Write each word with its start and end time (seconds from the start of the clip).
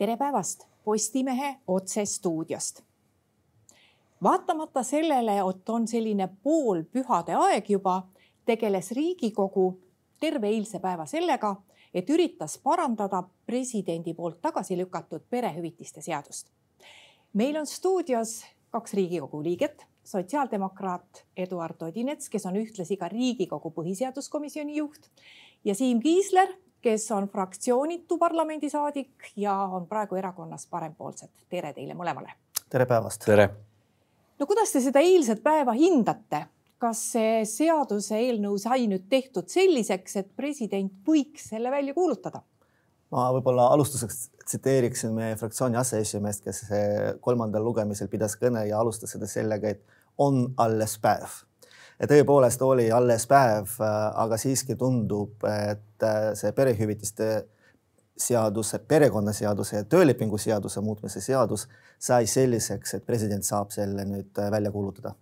tere 0.00 0.16
päevast 0.16 0.64
Postimehe 0.84 1.56
otsestuudiost. 1.68 2.82
vaatamata 4.22 4.82
sellele, 4.82 5.32
et 5.50 5.68
on 5.68 5.88
selline 5.88 6.28
poolpühade 6.42 7.34
aeg 7.36 7.68
juba, 7.70 8.08
tegeles 8.44 8.90
Riigikogu 8.96 9.80
terve 10.20 10.48
eilse 10.48 10.80
päeva 10.80 11.04
sellega, 11.06 11.50
et 11.94 12.10
üritas 12.10 12.56
parandada 12.58 13.22
presidendi 13.46 14.14
poolt 14.14 14.40
tagasi 14.40 14.78
lükatud 14.78 15.20
perehüvitiste 15.30 16.00
seadust. 16.00 16.48
meil 17.32 17.56
on 17.56 17.66
stuudios 17.66 18.44
kaks 18.70 18.94
Riigikogu 18.94 19.42
liiget, 19.42 19.86
sotsiaaldemokraat 20.04 21.26
Eduard 21.36 21.82
Odinets, 21.82 22.28
kes 22.28 22.46
on 22.46 22.56
ühtlasi 22.56 22.96
ka 22.96 23.08
Riigikogu 23.08 23.70
põhiseaduskomisjoni 23.70 24.76
juht 24.76 25.10
ja 25.64 25.74
Siim 25.74 26.00
Kiisler, 26.00 26.56
kes 26.80 27.10
on 27.12 27.28
fraktsioonitu 27.28 28.18
parlamendisaadik 28.18 29.32
ja 29.36 29.54
on 29.54 29.86
praegu 29.86 30.16
erakonnas 30.16 30.66
Parempoolsed. 30.66 31.28
tere 31.48 31.72
teile 31.72 31.94
mõlemale. 31.94 32.32
tere 32.70 32.86
päevast. 32.86 33.24
tere. 33.24 33.48
no 34.38 34.46
kuidas 34.46 34.72
te 34.72 34.80
seda 34.80 35.00
eilset 35.00 35.42
päeva 35.42 35.72
hindate? 35.72 36.46
kas 36.80 37.00
see 37.12 37.44
seaduseelnõu 37.44 38.56
sai 38.58 38.86
nüüd 38.88 39.04
tehtud 39.12 39.48
selliseks, 39.52 40.16
et 40.16 40.30
president 40.36 40.92
võiks 41.06 41.50
selle 41.52 41.70
välja 41.70 41.94
kuulutada? 41.94 42.42
ma 43.10 43.28
võib-olla 43.34 43.68
alustuseks 43.74 44.30
tsiteeriksin 44.46 45.12
meie 45.14 45.36
fraktsiooni 45.36 45.76
aseesimeest, 45.76 46.44
kes 46.44 46.64
kolmandal 47.20 47.64
lugemisel 47.64 48.08
pidas 48.08 48.36
kõne 48.40 48.64
ja 48.68 48.80
alustas 48.80 49.12
seda 49.12 49.26
sellega, 49.26 49.76
et 49.76 49.84
on 50.18 50.46
alles 50.56 50.96
päev 50.98 51.42
tõepoolest 52.08 52.62
oli 52.64 52.88
alles 52.92 53.26
päev, 53.28 53.74
aga 53.80 54.38
siiski 54.40 54.76
tundub, 54.80 55.42
et 55.44 56.06
äh, 56.06 56.30
see 56.38 56.52
perehüvitiste 56.56 57.30
seaduse, 58.20 58.78
perekonnaseaduse 58.88 59.76
ja 59.76 59.84
töölepingu 59.88 60.38
seaduse 60.38 60.80
muutmise 60.84 61.20
seadus 61.24 61.66
sai 61.98 62.26
selliseks, 62.28 62.94
et 62.96 63.04
president 63.06 63.44
saab 63.44 63.72
selle 63.74 64.04
nüüd 64.08 64.40
äh, 64.40 64.50
välja 64.52 64.72
kuulutada. 64.72 65.14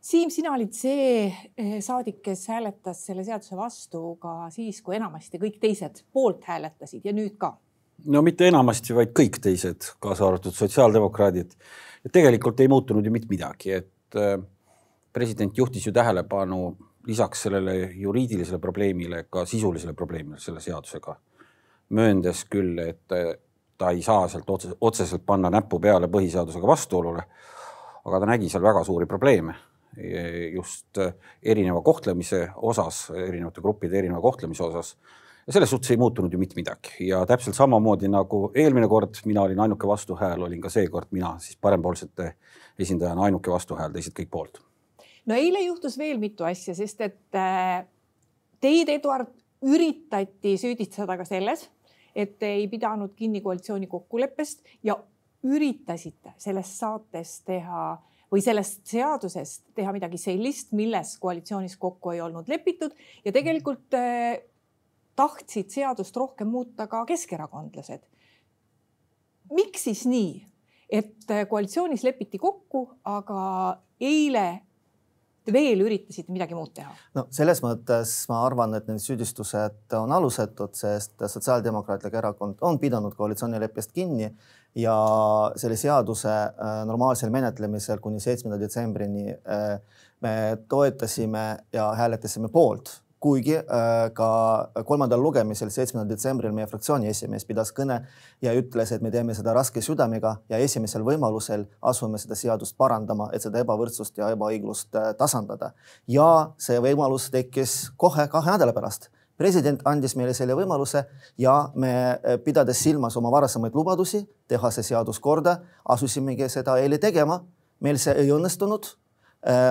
Siim, 0.00 0.30
sina 0.32 0.54
olid 0.56 0.72
see 0.76 1.26
äh, 1.28 1.74
saadik, 1.84 2.22
kes 2.24 2.46
hääletas 2.52 3.04
selle 3.08 3.24
seaduse 3.24 3.56
vastu 3.56 4.14
ka 4.20 4.50
siis, 4.52 4.80
kui 4.84 4.96
enamasti 5.00 5.40
kõik 5.40 5.60
teised 5.60 6.04
poolt 6.12 6.44
hääletasid 6.48 7.04
ja 7.04 7.16
nüüd 7.16 7.36
ka. 7.40 7.54
no 8.04 8.22
mitte 8.24 8.48
enamasti, 8.48 8.96
vaid 8.96 9.12
kõik 9.16 9.40
teised, 9.44 9.92
kaasa 10.00 10.28
arvatud 10.28 10.56
sotsiaaldemokraadid. 10.56 11.52
tegelikult 12.12 12.60
ei 12.60 12.68
muutunud 12.68 13.04
ju 13.04 13.12
mitte 13.12 13.28
midagi, 13.28 13.76
et 13.80 14.16
president 15.12 15.58
juhtis 15.58 15.86
ju 15.86 15.92
tähelepanu 15.92 16.76
lisaks 17.06 17.42
sellele 17.42 17.74
juriidilisele 17.94 18.58
probleemile 18.58 19.24
ka 19.30 19.44
sisulisele 19.44 19.92
probleemile 19.92 20.38
selle 20.38 20.60
seadusega. 20.60 21.16
mööndes 21.90 22.44
küll, 22.46 22.78
et 22.78 23.08
ta 23.78 23.90
ei 23.90 24.02
saa 24.02 24.28
sealt 24.28 24.50
otse, 24.50 24.68
otseselt 24.80 25.24
panna 25.26 25.50
näppu 25.50 25.80
peale 25.80 26.06
põhiseadusega 26.06 26.66
vastuolule. 26.66 27.22
aga 28.04 28.20
ta 28.20 28.26
nägi 28.26 28.48
seal 28.48 28.62
väga 28.62 28.84
suuri 28.84 29.06
probleeme 29.06 29.54
just 30.52 30.98
erineva 31.42 31.82
kohtlemise 31.82 32.48
osas, 32.56 33.10
erinevate 33.10 33.60
gruppide 33.60 33.98
erineva 33.98 34.20
kohtlemise 34.20 34.64
osas. 34.64 34.96
ja 35.46 35.52
selles 35.52 35.70
suhtes 35.70 35.90
ei 35.90 35.96
muutunud 35.96 36.32
ju 36.32 36.38
mitte 36.38 36.54
midagi 36.54 37.08
ja 37.08 37.26
täpselt 37.26 37.56
samamoodi 37.56 38.08
nagu 38.08 38.52
eelmine 38.54 38.88
kord 38.88 39.22
mina 39.24 39.42
olin 39.42 39.60
ainuke 39.60 39.86
vastuhääl, 39.86 40.42
olin 40.42 40.60
ka 40.60 40.68
seekord 40.68 41.08
mina 41.10 41.38
siis 41.38 41.56
parempoolsete 41.56 42.34
esindajana 42.78 43.22
ainuke 43.22 43.50
vastuhääl, 43.50 43.92
teised 43.92 44.14
kõik 44.14 44.30
poolt 44.30 44.69
no 45.30 45.38
eile 45.38 45.62
juhtus 45.62 45.96
veel 45.98 46.18
mitu 46.18 46.46
asja, 46.48 46.74
sest 46.74 47.04
et 47.06 47.38
äh, 47.38 47.84
teid, 48.60 48.90
Eduard, 48.90 49.30
üritati 49.62 50.56
süüdistada 50.58 51.16
ka 51.20 51.26
selles, 51.28 51.68
et 52.16 52.38
te 52.40 52.48
ei 52.58 52.66
pidanud 52.68 53.14
kinni 53.16 53.42
koalitsiooni 53.44 53.86
kokkuleppest 53.90 54.64
ja 54.86 54.96
üritasite 55.46 56.34
sellest 56.40 56.80
saatest 56.80 57.44
teha 57.48 57.84
või 58.30 58.42
sellest 58.44 58.84
seadusest 58.90 59.70
teha 59.74 59.92
midagi 59.94 60.18
sellist, 60.20 60.74
milles 60.76 61.16
koalitsioonis 61.22 61.76
kokku 61.80 62.14
ei 62.14 62.22
olnud 62.22 62.50
lepitud 62.50 62.94
ja 63.24 63.32
tegelikult 63.34 63.96
eh, 63.98 64.42
tahtsid 65.18 65.70
seadust 65.72 66.16
rohkem 66.16 66.50
muuta 66.50 66.86
ka 66.90 67.04
keskerakondlased. 67.08 68.02
miks 69.54 69.84
siis 69.84 70.04
nii, 70.06 70.34
et 70.90 71.32
koalitsioonis 71.50 72.04
lepiti 72.06 72.38
kokku, 72.38 72.84
aga 73.04 73.42
eile 74.00 74.62
veel 75.52 75.82
üritasite 75.84 76.32
midagi 76.32 76.56
muud 76.56 76.72
teha? 76.76 76.92
no 77.16 77.26
selles 77.34 77.62
mõttes 77.64 78.14
ma 78.30 78.40
arvan, 78.46 78.74
et 78.78 78.88
need 78.90 79.02
süüdistused 79.02 79.96
on 79.98 80.14
alusetud, 80.16 80.74
sest 80.78 81.16
Sotsiaaldemokraatlik 81.20 82.16
Erakond 82.22 82.62
on 82.66 82.80
pidanud 82.82 83.14
koalitsioonileppest 83.18 83.92
kinni 83.96 84.30
ja 84.78 84.96
selle 85.58 85.76
seaduse 85.80 86.30
äh, 86.30 86.80
normaalsel 86.86 87.32
menetlemisel 87.34 88.00
kuni 88.02 88.20
seitsmenda 88.22 88.60
detsembrini 88.60 89.28
äh, 89.34 89.76
me 90.20 90.34
toetasime 90.68 91.46
ja 91.72 91.90
hääletasime 91.98 92.48
poolt 92.52 93.00
kuigi 93.20 93.56
äh, 93.58 93.64
ka 94.16 94.28
kolmandal 94.88 95.20
lugemisel, 95.20 95.68
seitsmendal 95.72 96.08
detsembril 96.08 96.54
meie 96.56 96.66
fraktsiooni 96.68 97.10
esimees 97.10 97.44
pidas 97.44 97.72
kõne 97.76 97.98
ja 98.42 98.54
ütles, 98.56 98.92
et 98.96 99.02
me 99.04 99.12
teeme 99.12 99.34
seda 99.36 99.52
raske 99.56 99.82
südamega 99.84 100.38
ja 100.48 100.60
esimesel 100.64 101.04
võimalusel 101.04 101.66
asume 101.92 102.18
seda 102.18 102.38
seadust 102.38 102.78
parandama, 102.80 103.28
et 103.36 103.44
seda 103.44 103.60
ebavõrdsust 103.60 104.16
ja 104.18 104.30
ebaõiglust 104.32 104.96
äh, 104.96 105.10
tasandada. 105.20 105.74
ja 106.08 106.52
see 106.58 106.80
võimalus 106.80 107.28
tekkis 107.30 107.90
kohe 108.00 108.26
kahe 108.32 108.56
nädala 108.56 108.72
pärast 108.72 109.10
president 109.40 109.84
andis 109.88 110.16
meile 110.16 110.32
selle 110.36 110.56
võimaluse 110.56 111.04
ja 111.38 111.58
me, 111.74 111.92
äh, 111.92 112.40
pidades 112.44 112.80
silmas 112.80 113.16
oma 113.20 113.32
varasemaid 113.36 113.76
lubadusi 113.76 114.24
teha 114.48 114.72
see 114.72 114.88
seadus 114.94 115.20
korda, 115.20 115.58
asusimegi 115.84 116.48
seda 116.48 116.78
eile 116.80 116.98
tegema. 116.98 117.42
meil 117.80 117.98
see 117.98 118.12
ei 118.12 118.32
õnnestunud. 118.32 118.96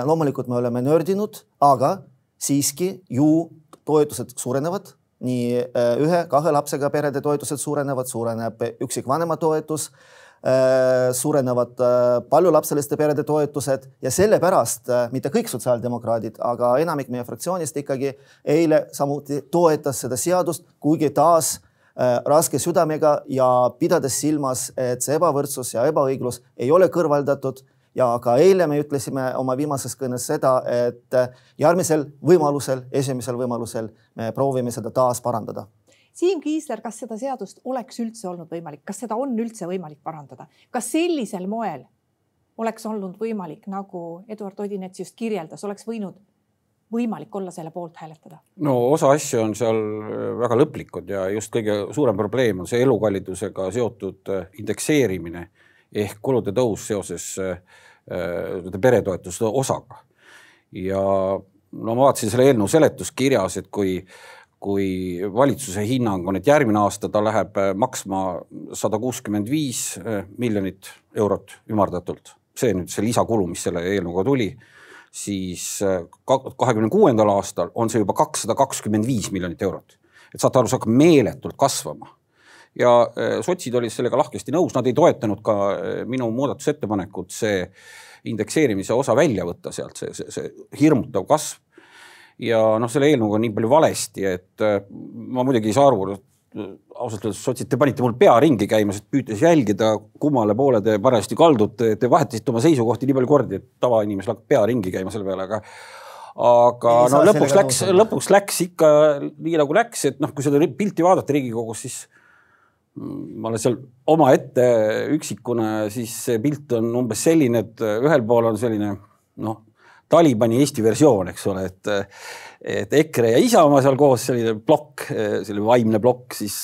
loomulikult 0.05 0.47
me 0.47 0.55
oleme 0.55 0.81
nördinud, 0.81 1.43
aga 1.61 2.01
siiski 2.39 2.94
ju 3.09 3.50
toetused 3.85 4.38
suurenevad, 4.38 4.94
nii 5.25 5.59
äh, 5.59 6.00
ühe-kahe 6.00 6.53
lapsega 6.55 6.89
perede 6.94 7.22
toetused 7.23 7.59
suurenevad, 7.59 8.07
suureneb 8.07 8.61
üksikvanema 8.85 9.35
toetus 9.39 9.89
äh, 9.89 11.09
suurenevad 11.16 11.81
äh, 11.83 12.19
paljulapseliste 12.31 12.97
perede 12.97 13.25
toetused 13.27 13.89
ja 14.01 14.11
sellepärast 14.13 14.91
mitte 15.11 15.31
kõik 15.33 15.51
sotsiaaldemokraadid, 15.51 16.39
aga 16.39 16.77
enamik 16.83 17.11
meie 17.11 17.25
fraktsioonist 17.27 17.81
ikkagi 17.83 18.13
eile 18.45 18.85
samuti 18.95 19.41
toetas 19.51 20.06
seda 20.06 20.19
seadust, 20.19 20.67
kuigi 20.79 21.11
taas 21.16 21.57
raske 22.00 22.56
südamega 22.63 23.09
ja 23.27 23.45
pidades 23.75 24.16
silmas, 24.21 24.69
et 24.79 25.03
see 25.03 25.17
ebavõrdsus 25.17 25.73
ja 25.73 25.83
ebaõiglus 25.89 26.38
ei 26.56 26.69
ole 26.71 26.88
kõrvaldatud 26.88 27.59
ja 27.99 28.07
ka 28.23 28.37
eile 28.39 28.67
me 28.67 28.79
ütlesime 28.79 29.29
oma 29.39 29.55
viimases 29.59 29.95
kõnes 29.99 30.25
seda, 30.29 30.59
et 30.87 31.19
järgmisel 31.59 32.05
võimalusel, 32.25 32.85
esimesel 32.95 33.39
võimalusel 33.39 33.91
me 34.19 34.31
proovime 34.35 34.71
seda 34.75 34.93
taas 34.95 35.21
parandada. 35.25 35.67
Siim 36.19 36.41
Kiisler, 36.43 36.81
kas 36.83 36.97
seda 37.03 37.15
seadust 37.19 37.61
oleks 37.69 37.99
üldse 38.03 38.27
olnud 38.27 38.49
võimalik, 38.51 38.81
kas 38.88 39.03
seda 39.03 39.15
on 39.19 39.38
üldse 39.39 39.67
võimalik 39.69 40.01
parandada, 40.03 40.49
kas 40.73 40.89
sellisel 40.95 41.45
moel 41.47 41.85
oleks 42.59 42.85
olnud 42.89 43.15
võimalik, 43.21 43.69
nagu 43.71 44.25
Eduard 44.27 44.59
Odinets 44.59 44.99
just 44.99 45.15
kirjeldas, 45.19 45.63
oleks 45.63 45.88
võinud 45.88 46.17
võimalik 46.91 47.35
olla 47.38 47.53
selle 47.55 47.71
poolt 47.71 47.99
hääletada? 48.01 48.41
no 48.65 48.73
osa 48.95 49.13
asju 49.13 49.43
on 49.43 49.53
seal 49.55 49.79
väga 50.39 50.57
lõplikud 50.57 51.11
ja 51.13 51.27
just 51.29 51.53
kõige 51.53 51.83
suurem 51.93 52.17
probleem 52.17 52.63
on 52.63 52.67
see 52.67 52.81
elukallidusega 52.81 53.69
seotud 53.75 54.33
indekseerimine 54.59 55.45
ehk 55.93 56.17
kulude 56.25 56.51
tõus 56.57 56.88
seoses 56.89 57.35
äh, 57.39 57.61
Äh, 57.61 57.88
peretoetuste 58.81 59.45
osaga. 59.45 60.03
ja 60.71 61.01
no 61.71 61.95
ma 61.95 62.07
vaatasin 62.07 62.31
selle 62.31 62.49
eelnõu 62.49 62.67
seletuskirjas, 62.69 63.57
et 63.61 63.69
kui, 63.73 63.95
kui 64.61 64.89
valitsuse 65.33 65.83
hinnang 65.85 66.27
on, 66.29 66.38
et 66.38 66.47
järgmine 66.47 66.81
aasta 66.81 67.09
ta 67.09 67.21
läheb 67.23 67.57
äh, 67.57 67.71
maksma 67.77 68.23
sada 68.77 69.00
kuuskümmend 69.01 69.50
viis 69.50 69.97
äh, 70.01 70.25
miljonit 70.38 70.91
eurot 71.15 71.59
ümardatult, 71.69 72.35
see 72.57 72.75
nüüd 72.77 72.91
see 72.94 73.06
lisakulu, 73.07 73.47
mis 73.50 73.65
selle 73.65 73.85
eelnõuga 73.94 74.25
tuli, 74.27 74.51
siis 75.09 75.79
kahekümne 76.29 76.91
kuuendal 76.94 77.31
aastal 77.33 77.71
on 77.73 77.89
see 77.89 78.03
juba 78.03 78.13
kakssada 78.13 78.53
kakskümmend 78.57 79.07
viis 79.09 79.31
miljonit 79.33 79.62
eurot. 79.65 79.97
et 80.33 80.41
saate 80.41 80.59
aru, 80.59 80.69
see 80.69 80.77
hakkab 80.77 80.94
meeletult 80.94 81.57
kasvama 81.57 82.12
ja 82.77 82.92
äh, 83.07 83.39
sotsid 83.45 83.75
olid 83.75 83.94
sellega 83.94 84.19
lahkesti 84.19 84.54
nõus, 84.54 84.75
nad 84.75 84.88
ei 84.88 84.95
toetanud 84.98 85.42
ka 85.45 85.57
äh, 85.71 86.04
minu 86.10 86.30
muudatusettepanekut 86.36 87.33
see 87.33 87.63
indekseerimise 88.30 88.94
osa 88.94 89.16
välja 89.18 89.45
võtta 89.48 89.74
sealt, 89.74 89.98
see, 89.98 90.13
see, 90.13 90.31
see 90.33 90.81
hirmutav 90.81 91.25
kasv. 91.30 91.62
ja 92.44 92.60
noh, 92.80 92.92
selle 92.92 93.10
eelnõuga 93.12 93.39
on 93.39 93.45
nii 93.48 93.54
palju 93.56 93.71
valesti, 93.71 94.25
et 94.27 94.66
äh, 94.66 94.81
ma 94.89 95.45
muidugi 95.48 95.71
ei 95.71 95.77
saa 95.77 95.88
aru, 95.89 96.18
ausalt 97.00 97.25
öeldes 97.27 97.42
sotsid, 97.45 97.69
te 97.69 97.77
panite 97.80 98.04
mul 98.04 98.16
pea 98.19 98.33
ringi 98.42 98.68
käima, 98.69 98.94
sest 98.95 99.06
püüdes 99.13 99.42
jälgida, 99.44 99.94
kummale 100.22 100.56
poole 100.57 100.81
te 100.83 100.98
parajasti 101.01 101.38
kaldute, 101.38 101.94
te 102.01 102.10
vahetasite 102.10 102.51
oma 102.51 102.63
seisukohti 102.63 103.07
nii 103.07 103.18
palju 103.19 103.30
kordi, 103.30 103.60
et 103.60 103.68
tavainimesel 103.81 104.33
hakkab 104.33 104.48
pea 104.50 104.63
ringi 104.72 104.94
käima 104.94 105.13
selle 105.13 105.27
peale, 105.27 105.45
aga 105.45 105.62
aga 106.39 106.95
ei 107.04 107.13
no 107.13 107.22
lõpuks 107.27 107.56
läks, 107.57 107.81
lõpuks 107.92 108.30
läks 108.31 108.62
ikka 108.65 108.89
nii 109.27 109.60
nagu 109.60 109.75
läks, 109.75 110.06
et 110.10 110.19
noh, 110.24 110.31
kui 110.33 110.45
seda 110.45 110.62
pilti 110.77 111.06
vaadata 111.06 111.36
Riigikogus, 111.36 111.83
siis 111.86 112.00
ma 113.00 113.50
olen 113.50 113.62
seal 113.62 113.77
omaette 114.09 114.65
üksikuna, 115.15 115.88
siis 115.94 116.13
see 116.25 116.39
pilt 116.44 116.74
on 116.77 116.89
umbes 117.03 117.21
selline, 117.30 117.63
et 117.63 117.83
ühel 117.86 118.24
pool 118.27 118.50
on 118.51 118.59
selline 118.59 118.94
noh, 119.45 119.65
Talibani 120.09 120.57
Eesti 120.63 120.81
versioon, 120.83 121.30
eks 121.30 121.44
ole, 121.51 121.65
et 121.69 121.91
et 122.59 122.94
EKRE 122.97 123.30
ja 123.36 123.39
Isamaa 123.39 123.80
seal 123.86 123.95
koos, 123.95 124.25
selline 124.27 124.57
plokk, 124.65 125.06
selline 125.07 125.63
vaimne 125.63 126.01
plokk, 126.03 126.33
siis 126.36 126.57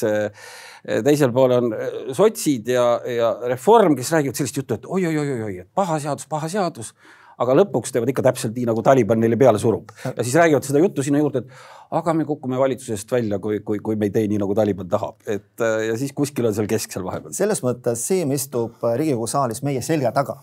teisel 0.84 1.32
pool 1.34 1.54
on 1.56 1.70
sotsid 2.14 2.68
ja, 2.74 2.88
ja 3.08 3.30
Reform, 3.48 3.96
kes 3.96 4.12
räägivad 4.18 4.42
sellist 4.42 4.60
juttu, 4.60 4.76
et 4.76 4.90
oi-oi-oi-oi, 4.90 5.54
et 5.64 5.70
paha 5.78 6.02
seadus, 6.04 6.28
paha 6.30 6.50
seadus 6.52 6.92
aga 7.42 7.58
lõpuks 7.62 7.94
teevad 7.94 8.12
ikka 8.12 8.26
täpselt 8.30 8.56
nii, 8.56 8.68
nagu 8.70 8.84
Taliban 8.86 9.20
neile 9.22 9.40
peale 9.40 9.62
surub. 9.62 9.92
ja 10.06 10.24
siis 10.24 10.36
räägivad 10.40 10.68
seda 10.68 10.82
juttu 10.84 11.04
sinna 11.04 11.20
juurde, 11.20 11.44
et 11.46 11.96
aga 12.00 12.14
me 12.14 12.26
kukume 12.26 12.60
valitsusest 12.60 13.12
välja, 13.12 13.40
kui, 13.40 13.60
kui, 13.66 13.80
kui 13.80 14.00
me 14.00 14.10
ei 14.10 14.16
tee 14.16 14.28
nii, 14.32 14.42
nagu 14.42 14.56
Taliban 14.58 14.90
tahab, 14.90 15.20
et 15.28 15.66
ja 15.90 15.96
siis 16.00 16.14
kuskil 16.16 16.48
on 16.48 16.56
seal 16.58 16.70
kesk 16.72 16.96
seal 16.96 17.06
vahepeal. 17.08 17.36
selles 17.36 17.64
mõttes 17.66 18.08
Siim 18.08 18.36
istub 18.36 18.84
Riigikogu 18.84 19.28
saalis 19.30 19.64
meie 19.66 19.82
selja 19.86 20.14
taga 20.16 20.40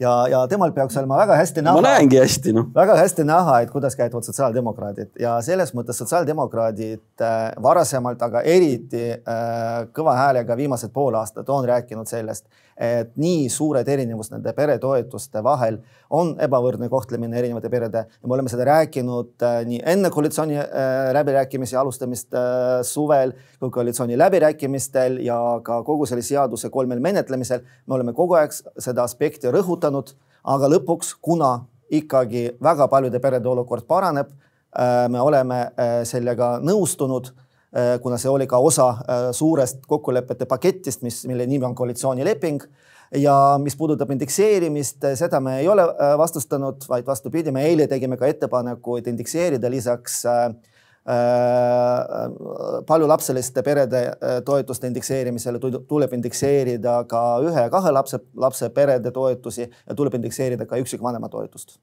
ja, 0.00 0.12
ja 0.30 0.42
temal 0.50 0.72
peaks 0.74 0.96
olema 0.96 1.18
väga 1.18 1.36
hästi 1.38 1.62
näha. 1.62 1.76
ma 1.76 1.84
näengi 1.86 2.18
hästi, 2.18 2.52
noh. 2.56 2.66
väga 2.74 2.96
hästi 2.98 3.24
näha, 3.28 3.60
et 3.62 3.70
kuidas 3.70 3.96
käituvad 3.96 4.26
sotsiaaldemokraadid 4.26 5.20
ja 5.20 5.36
selles 5.44 5.74
mõttes 5.76 5.98
sotsiaaldemokraadid 6.02 7.22
äh, 7.22 7.38
varasemalt, 7.62 8.22
aga 8.22 8.42
eriti 8.42 9.04
äh, 9.14 9.86
kõva 9.94 10.16
häälega 10.18 10.56
viimased 10.58 10.92
pool 10.94 11.14
aastat 11.20 11.50
on 11.50 11.66
rääkinud 11.68 12.10
sellest, 12.10 12.46
et 12.76 13.12
nii 13.20 13.48
suured 13.52 13.88
erinevused 13.88 14.34
nende 14.34 14.52
peretoetuste 14.54 15.42
vahel 15.46 15.78
on 16.14 16.34
ebavõrdne 16.42 16.88
kohtlemine 16.90 17.38
erinevate 17.38 17.70
perede 17.70 18.04
ja 18.08 18.28
me 18.28 18.34
oleme 18.34 18.50
seda 18.50 18.66
rääkinud 18.68 19.44
äh, 19.46 19.60
nii 19.68 19.80
enne 19.94 20.10
koalitsiooni 20.10 20.58
äh, 20.58 20.66
läbirääkimisi 21.14 21.76
alustamist 21.78 22.34
äh, 22.34 22.80
suvel 22.86 23.34
kui 23.60 23.70
koalitsiooni 23.74 24.18
läbirääkimistel 24.18 25.20
ja 25.22 25.38
ka 25.64 25.82
kogu 25.86 26.06
selle 26.10 26.22
seaduse 26.22 26.70
kolmel 26.70 27.00
menetlemisel. 27.00 27.62
me 27.86 27.94
oleme 27.94 28.12
kogu 28.12 28.34
aeg 28.40 28.52
seda 28.78 29.04
aspekti 29.04 29.50
rõhutanud, 29.54 30.14
aga 30.44 30.70
lõpuks, 30.74 31.14
kuna 31.22 31.66
ikkagi 31.90 32.56
väga 32.62 32.88
paljude 32.88 33.20
perede 33.20 33.48
olukord 33.48 33.86
paraneb, 33.86 34.32
me 35.08 35.20
oleme 35.20 35.58
sellega 36.08 36.56
nõustunud 36.64 37.28
kuna 38.02 38.18
see 38.18 38.30
oli 38.30 38.46
ka 38.46 38.58
osa 38.62 38.88
äh, 38.88 39.28
suurest 39.32 39.86
kokkulepete 39.86 40.46
paketist, 40.46 41.02
mis, 41.02 41.24
mille 41.26 41.46
nimi 41.46 41.64
on 41.64 41.74
koalitsioonileping. 41.74 42.62
ja 43.14 43.60
mis 43.62 43.76
puudutab 43.76 44.10
indekseerimist, 44.10 45.04
seda 45.14 45.38
me 45.40 45.58
ei 45.60 45.68
ole 45.68 45.82
äh, 45.82 46.14
vastustanud, 46.18 46.86
vaid 46.88 47.06
vastupidi, 47.06 47.52
me 47.52 47.62
eile 47.66 47.86
tegime 47.86 48.16
ka 48.16 48.26
ettepaneku, 48.26 48.96
et 48.96 49.06
indekseerida 49.06 49.70
lisaks 49.70 50.22
paljulapseliste 52.86 53.62
perede 53.62 53.98
toetuste 54.44 54.88
indekseerimisele 54.88 55.58
tuleb 55.60 56.14
indekseerida 56.16 56.94
ka 57.04 57.20
ühe 57.44 57.66
ja 57.66 57.68
kahe 57.70 57.92
lapse, 57.92 58.22
lapse 58.40 58.70
perede 58.72 59.12
toetusi 59.12 59.66
ja 59.66 59.94
tuleb 59.94 60.16
indekseerida 60.16 60.64
ka 60.66 60.80
üksikvanema 60.80 61.28
toetust. 61.28 61.76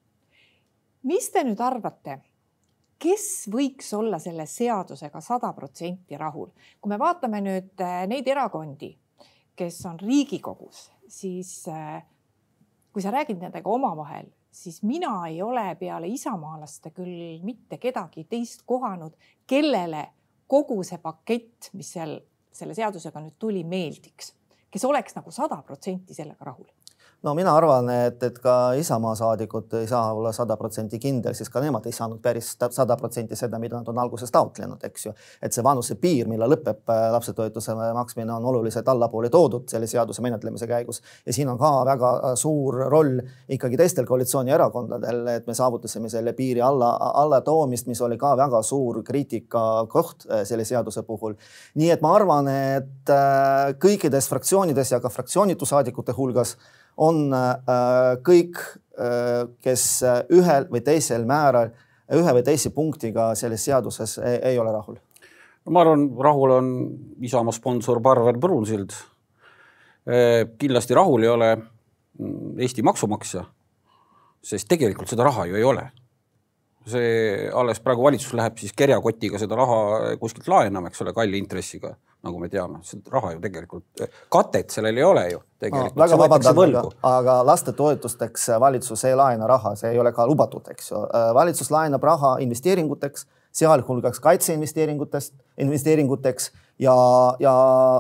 mis 1.04 1.30
te 1.30 1.44
nüüd 1.46 1.62
arvate, 1.62 2.18
kes 3.01 3.48
võiks 3.51 3.89
olla 3.98 4.19
selle 4.21 4.45
seadusega 4.50 5.21
sada 5.24 5.51
protsenti 5.57 6.18
rahul? 6.18 6.51
kui 6.81 6.92
me 6.92 7.00
vaatame 7.01 7.42
nüüd 7.44 7.81
äh, 7.81 8.03
neid 8.09 8.27
erakondi, 8.30 8.92
kes 9.57 9.80
on 9.89 10.00
Riigikogus, 10.01 10.89
siis 11.09 11.53
äh, 11.71 12.03
kui 12.94 13.03
sa 13.03 13.13
räägid 13.13 13.42
nendega 13.42 13.69
omavahel, 13.69 14.30
siis 14.51 14.81
mina 14.83 15.15
ei 15.30 15.42
ole 15.42 15.65
peale 15.80 16.09
isamaalaste 16.12 16.92
küll 16.95 17.39
mitte 17.45 17.80
kedagi 17.81 18.27
teist 18.30 18.65
kohanud, 18.69 19.15
kellele 19.47 20.07
kogu 20.51 20.81
see 20.83 21.00
pakett, 21.01 21.71
mis 21.74 21.94
seal 21.95 22.19
selle 22.51 22.75
seadusega 22.75 23.24
nüüd 23.24 23.38
tuli, 23.39 23.63
meeldiks, 23.63 24.33
kes 24.71 24.86
oleks 24.86 25.15
nagu 25.15 25.31
sada 25.31 25.62
protsenti 25.65 26.13
sellega 26.13 26.51
rahul 26.51 26.68
no 27.23 27.33
mina 27.38 27.51
arvan, 27.53 27.89
et, 27.94 28.23
et 28.23 28.38
ka 28.41 28.73
Isamaa 28.77 29.13
saadikud 29.18 29.73
ei 29.77 29.88
saa 29.88 30.13
olla 30.13 30.31
sada 30.33 30.56
protsenti 30.57 30.97
kindel, 31.00 31.35
siis 31.38 31.51
ka 31.53 31.62
nemad 31.62 31.85
ei 31.85 31.94
saanud 31.94 32.21
päris 32.21 32.56
sada 32.73 32.97
protsenti 32.97 33.38
seda, 33.38 33.59
mida 33.62 33.77
nad 33.77 33.89
on 33.91 34.00
alguses 34.01 34.33
taotlenud, 34.33 34.81
eks 34.88 35.06
ju. 35.06 35.13
et 35.41 35.53
see 35.53 35.63
vanusepiir, 35.65 36.29
millal 36.31 36.50
lõpeb 36.56 36.89
äh, 36.89 37.03
lapsetoetuse 37.13 37.75
maksmine, 37.97 38.33
on 38.33 38.47
oluliselt 38.53 38.89
allapoole 38.89 39.29
toodud 39.29 39.69
selle 39.69 39.89
seaduse 39.89 40.23
menetlemise 40.25 40.69
käigus 40.69 41.01
ja 41.25 41.33
siin 41.35 41.51
on 41.53 41.62
ka 41.62 41.71
väga 41.91 42.12
äh, 42.31 42.35
suur 42.41 42.79
roll 42.89 43.21
ikkagi 43.53 43.77
teistel 43.77 44.09
koalitsioonierakondadel, 44.09 45.21
et 45.35 45.47
me 45.50 45.57
saavutasime 45.57 46.09
selle 46.09 46.33
piiri 46.38 46.65
alla, 46.65 46.95
alla 47.21 47.41
toomist, 47.45 47.89
mis 47.91 48.01
oli 48.01 48.18
ka 48.18 48.33
väga 48.39 48.63
suur 48.65 49.03
kriitikakoht 49.06 50.25
äh, 50.25 50.45
selle 50.50 50.65
seaduse 50.65 51.06
puhul. 51.06 51.38
nii 51.77 51.94
et 51.94 52.01
ma 52.01 52.15
arvan, 52.18 52.47
et 52.50 53.09
kõikides 53.81 54.27
fraktsioonides 54.29 54.95
ja 54.95 55.00
ka 55.03 55.09
fraktsioonitu 55.13 55.68
saadikute 55.69 56.15
hulgas 56.18 56.56
on 56.98 57.30
äh, 57.34 58.18
kõik, 58.26 58.60
äh, 59.00 59.46
kes 59.64 59.86
ühel 60.34 60.68
või 60.72 60.84
teisel 60.86 61.26
määral, 61.30 61.72
ühe 62.12 62.36
või 62.36 62.44
teise 62.44 62.74
punktiga 62.76 63.32
selles 63.40 63.64
seaduses 63.66 64.18
ei, 64.20 64.40
ei 64.52 64.60
ole 64.60 64.74
rahul? 64.76 65.00
no 65.66 65.74
ma 65.76 65.84
arvan, 65.86 66.08
rahul 66.18 66.56
on 66.58 66.70
Isamaa 67.22 67.54
sponsor 67.56 68.02
Parvel 68.02 68.40
Pruunsild. 68.42 68.96
Äh, 70.10 70.50
kindlasti 70.58 70.98
rahul 70.98 71.24
ei 71.24 71.32
ole 71.32 71.52
Eesti 72.62 72.84
maksumaksja, 72.86 73.44
sest 74.46 74.68
tegelikult 74.70 75.10
seda 75.10 75.26
raha 75.26 75.48
ju 75.50 75.58
ei 75.58 75.64
ole. 75.66 75.88
See 76.89 77.50
alles 77.54 77.81
praegu 77.83 78.04
valitsus 78.04 78.33
läheb 78.38 78.57
siis 78.57 78.74
kerjakotiga 78.78 79.39
seda 79.42 79.57
raha 79.60 80.16
kuskilt 80.22 80.48
laenama, 80.50 80.89
eks 80.89 81.04
ole, 81.06 81.13
kalli 81.13 81.42
intressiga 81.42 81.95
nagu 82.22 82.39
me 82.39 82.50
teame, 82.50 82.81
raha 83.12 83.33
ju 83.33 83.39
tegelikult, 83.42 84.04
katet 84.33 84.74
sellel 84.74 84.98
ei 84.98 85.06
ole 85.06 85.24
ju 85.31 85.39
tegelikult. 85.62 85.98
Väga 85.98 86.19
vabandan, 86.22 86.60
aga, 86.62 86.83
aga 87.10 87.38
lastetoetusteks 87.50 88.48
valitsus 88.62 89.06
ei 89.10 89.16
laena 89.18 89.48
raha, 89.50 89.74
see 89.80 89.94
ei 89.94 90.01
ole 90.01 90.13
ka 90.13 90.28
lubatud, 90.30 90.68
eks 90.74 90.92
ju. 90.92 91.01
valitsus 91.38 91.72
laenab 91.74 92.06
raha 92.06 92.36
investeeringuteks, 92.45 93.25
sealhulgas 93.57 94.22
kaitseinvesteeringutest, 94.24 95.33
investeeringuteks 95.66 96.51
ja, 96.81 96.95
ja 97.39 97.54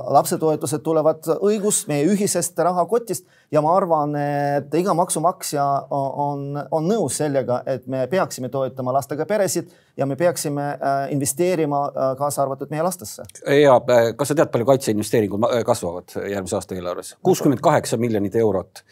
lapsetoetused 0.09 0.81
tulevad 0.83 1.27
õigus 1.37 1.83
meie 1.89 2.05
ühisest 2.09 2.57
rahakotist 2.57 3.27
ja 3.53 3.61
ma 3.61 3.75
arvan, 3.77 4.15
et 4.17 4.73
iga 4.79 4.95
maksumaksja 4.97 5.65
on, 5.91 6.57
on 6.71 6.89
nõus 6.89 7.19
sellega, 7.21 7.61
et 7.69 7.85
me 7.91 8.07
peaksime 8.11 8.49
toetama 8.49 8.93
lastega 8.95 9.27
peresid 9.29 9.69
ja 9.97 10.07
me 10.09 10.17
peaksime 10.17 10.67
äh, 10.73 10.99
investeerima 11.13 11.83
äh, 11.87 12.11
kaasa 12.17 12.43
arvatud 12.45 12.73
meie 12.73 12.83
lastesse. 12.83 13.25
ja 13.61 13.77
äh, 13.77 14.11
kas 14.17 14.33
sa 14.33 14.37
tead, 14.37 14.51
palju 14.53 14.69
kaitseinvesteeringud 14.73 15.49
kasvavad 15.65 16.17
järgmise 16.17 16.57
aasta 16.57 16.77
eelarves? 16.77 17.15
kuuskümmend 17.23 17.61
kaheksa 17.61 18.01
miljonit 18.01 18.35
eurot, 18.35 18.83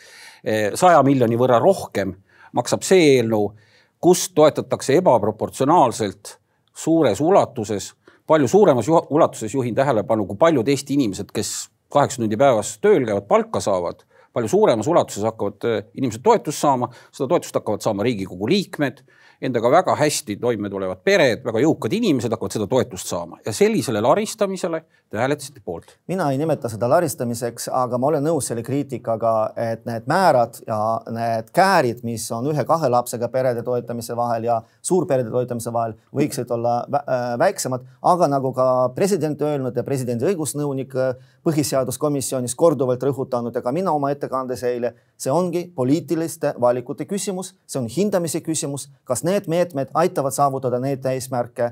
saja 0.80 1.02
miljoni 1.04 1.38
võrra 1.38 1.58
rohkem 1.60 2.14
maksab 2.56 2.86
see 2.86 3.16
eelnõu, 3.16 3.52
kus 4.00 4.30
toetatakse 4.36 4.96
ebaproportsionaalselt 5.02 6.38
suures 6.80 7.20
ulatuses 7.22 7.92
palju 8.30 8.48
suuremas 8.48 8.88
ulatuses 8.90 9.54
juhin 9.54 9.76
tähelepanu, 9.76 10.28
kui 10.30 10.38
paljud 10.38 10.68
Eesti 10.70 10.94
inimesed, 11.00 11.32
kes 11.34 11.70
kaheksa 11.94 12.22
tundi 12.22 12.38
päevas 12.38 12.76
tööl 12.84 13.08
käivad, 13.08 13.26
palka 13.30 13.62
saavad, 13.64 14.04
palju 14.36 14.52
suuremas 14.52 14.88
ulatuses 14.88 15.26
hakkavad 15.26 15.66
äh, 15.66 15.80
inimesed 15.98 16.22
toetust 16.26 16.62
saama, 16.62 16.92
seda 17.10 17.30
toetust 17.32 17.58
hakkavad 17.58 17.86
saama 17.86 18.06
Riigikogu 18.06 18.50
liikmed 18.52 19.02
endaga 19.42 19.72
väga 19.72 19.96
hästi 19.96 20.36
toime 20.42 20.70
tulevad 20.70 21.00
pered, 21.04 21.44
väga 21.46 21.62
jõukad 21.64 21.94
inimesed 21.96 22.32
hakkavad 22.34 22.56
seda 22.58 22.68
toetust 22.68 23.08
saama 23.08 23.40
ja 23.46 23.54
sellisele 23.56 24.02
laristamisele 24.04 24.84
te 25.10 25.18
hääletasite 25.18 25.62
poolt. 25.66 25.86
mina 26.08 26.32
ei 26.32 26.38
nimeta 26.38 26.70
seda 26.70 26.90
laristamiseks, 26.90 27.70
aga 27.74 27.98
ma 27.98 28.08
olen 28.08 28.24
nõus 28.24 28.50
selle 28.52 28.64
kriitikaga, 28.64 29.34
et 29.58 29.86
need 29.90 30.06
määrad 30.12 30.60
ja 30.68 30.80
need 31.16 31.50
käärid, 31.56 32.04
mis 32.04 32.28
on 32.36 32.52
ühe-kahe 32.52 32.90
lapsega 32.90 33.30
perede 33.34 33.64
toetamise 33.64 34.16
vahel 34.16 34.44
ja 34.50 34.60
suurperede 34.82 35.32
toetamise 35.32 35.74
vahel, 35.74 35.96
võiksid 36.16 36.52
olla 36.54 36.76
äh, 36.84 37.26
väiksemad, 37.40 37.88
aga 38.02 38.28
nagu 38.30 38.54
ka 38.54 38.68
president 38.96 39.42
öelnud 39.42 39.78
ja 39.78 39.84
presidendi 39.88 40.30
õigusnõunik 40.30 40.94
äh, 41.00 41.16
põhiseaduskomisjonis 41.48 42.56
korduvalt 42.56 43.04
rõhutanud 43.04 43.56
ja 43.56 43.64
ka 43.66 43.72
mina 43.72 43.96
oma 43.96 44.12
ettekandes 44.14 44.64
eile, 44.68 44.94
see 45.18 45.32
ongi 45.34 45.66
poliitiliste 45.76 46.54
valikute 46.62 47.08
küsimus, 47.10 47.56
see 47.66 47.82
on 47.82 47.90
hindamise 47.90 48.44
küsimus, 48.46 48.90
kas 49.08 49.24
need 49.30 49.48
meetmed 49.52 49.94
aitavad 50.04 50.36
saavutada 50.36 50.80
neid 50.84 51.06
eesmärke 51.14 51.72